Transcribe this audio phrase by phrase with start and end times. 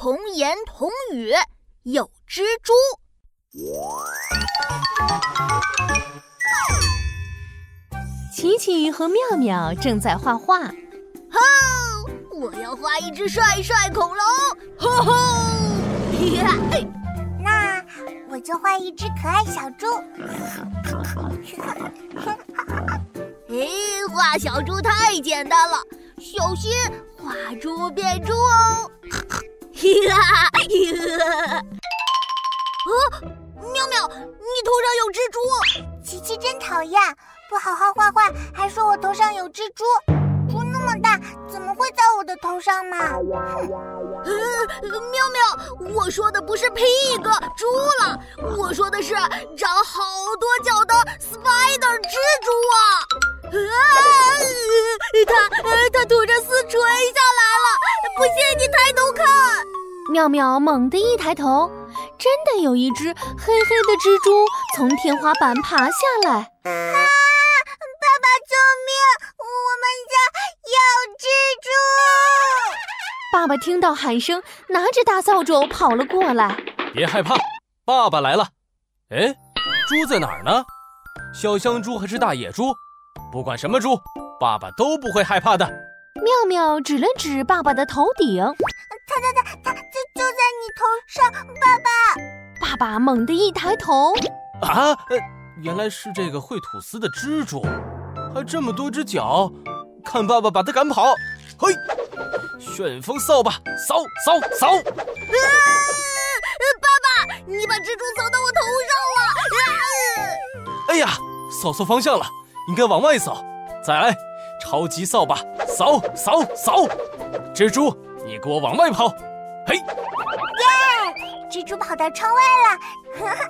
[0.00, 1.30] 童言童语
[1.82, 2.72] 有蜘蛛。
[8.34, 10.60] 琪琪和妙妙正在画画。
[11.30, 11.38] 吼！
[12.32, 14.24] 我要画一只帅帅恐龙。
[14.78, 15.12] 吼吼！
[17.38, 17.84] 那
[18.30, 19.86] 我就画一只可爱小猪。
[23.50, 23.68] 哎，
[24.10, 25.76] 画小猪太简单了，
[26.16, 26.72] 小心
[27.18, 28.90] 画猪变猪哦！
[29.80, 29.88] 哈
[30.20, 31.64] 哈哈！
[32.84, 32.92] 呃，
[33.72, 35.40] 妙妙，你头上有蜘蛛！
[36.04, 37.00] 琪琪真讨厌，
[37.48, 39.84] 不好好画画，还说我头上有蜘蛛。
[40.50, 41.18] 猪那么大，
[41.48, 42.98] 怎么会在我的头上嘛？
[44.26, 44.32] 呃，
[44.82, 47.22] 妙妙，我说的不是 pig
[47.56, 47.66] 猪
[48.02, 48.20] 了，
[48.58, 49.14] 我说的是
[49.56, 50.02] 长好
[50.38, 52.78] 多脚的 spider 蜘蛛啊！
[53.50, 53.56] 啊，
[55.26, 55.48] 它
[55.92, 56.80] 它吐着丝垂
[60.10, 61.70] 妙妙猛地一抬头，
[62.18, 64.44] 真的有一只黑黑的蜘蛛
[64.76, 66.30] 从天花板爬下来。
[66.32, 67.06] 啊！
[68.02, 68.90] 爸爸救命！
[69.38, 69.46] 我
[69.78, 70.16] 们家
[70.66, 70.76] 有
[71.16, 71.24] 蜘
[71.62, 71.68] 蛛！
[73.32, 76.56] 爸爸听到喊声，拿着大扫帚跑了过来。
[76.92, 77.36] 别害怕，
[77.84, 78.48] 爸爸来了。
[79.10, 79.32] 哎，
[79.88, 80.64] 猪在哪儿呢？
[81.32, 82.74] 小香猪还是大野猪？
[83.30, 83.96] 不管什么猪，
[84.40, 85.70] 爸爸都不会害怕的。
[86.16, 88.44] 妙妙指了指爸爸的头顶，
[91.10, 91.90] 上，爸爸！
[92.60, 94.14] 爸爸猛地一抬头，
[94.62, 94.96] 啊，
[95.60, 97.60] 原来是这个会吐丝的蜘蛛，
[98.32, 99.50] 还这么多只脚，
[100.04, 101.12] 看爸爸把它赶跑！
[101.58, 101.74] 嘿，
[102.60, 103.50] 旋风扫把，
[103.88, 104.68] 扫扫扫！
[104.68, 104.80] 啊，
[106.80, 106.86] 爸
[107.26, 109.20] 爸，你把蜘蛛扫到我头上了！
[109.58, 110.86] 啊！
[110.90, 111.08] 哎呀，
[111.60, 112.24] 扫错方向了，
[112.68, 113.44] 应该往外扫。
[113.84, 114.16] 再来。
[114.62, 116.86] 超级扫把，扫扫扫！
[117.52, 119.08] 蜘蛛，你给我往外跑！
[119.66, 119.82] 嘿，耶！
[121.50, 122.40] 蜘蛛跑到窗外
[122.70, 123.49] 了，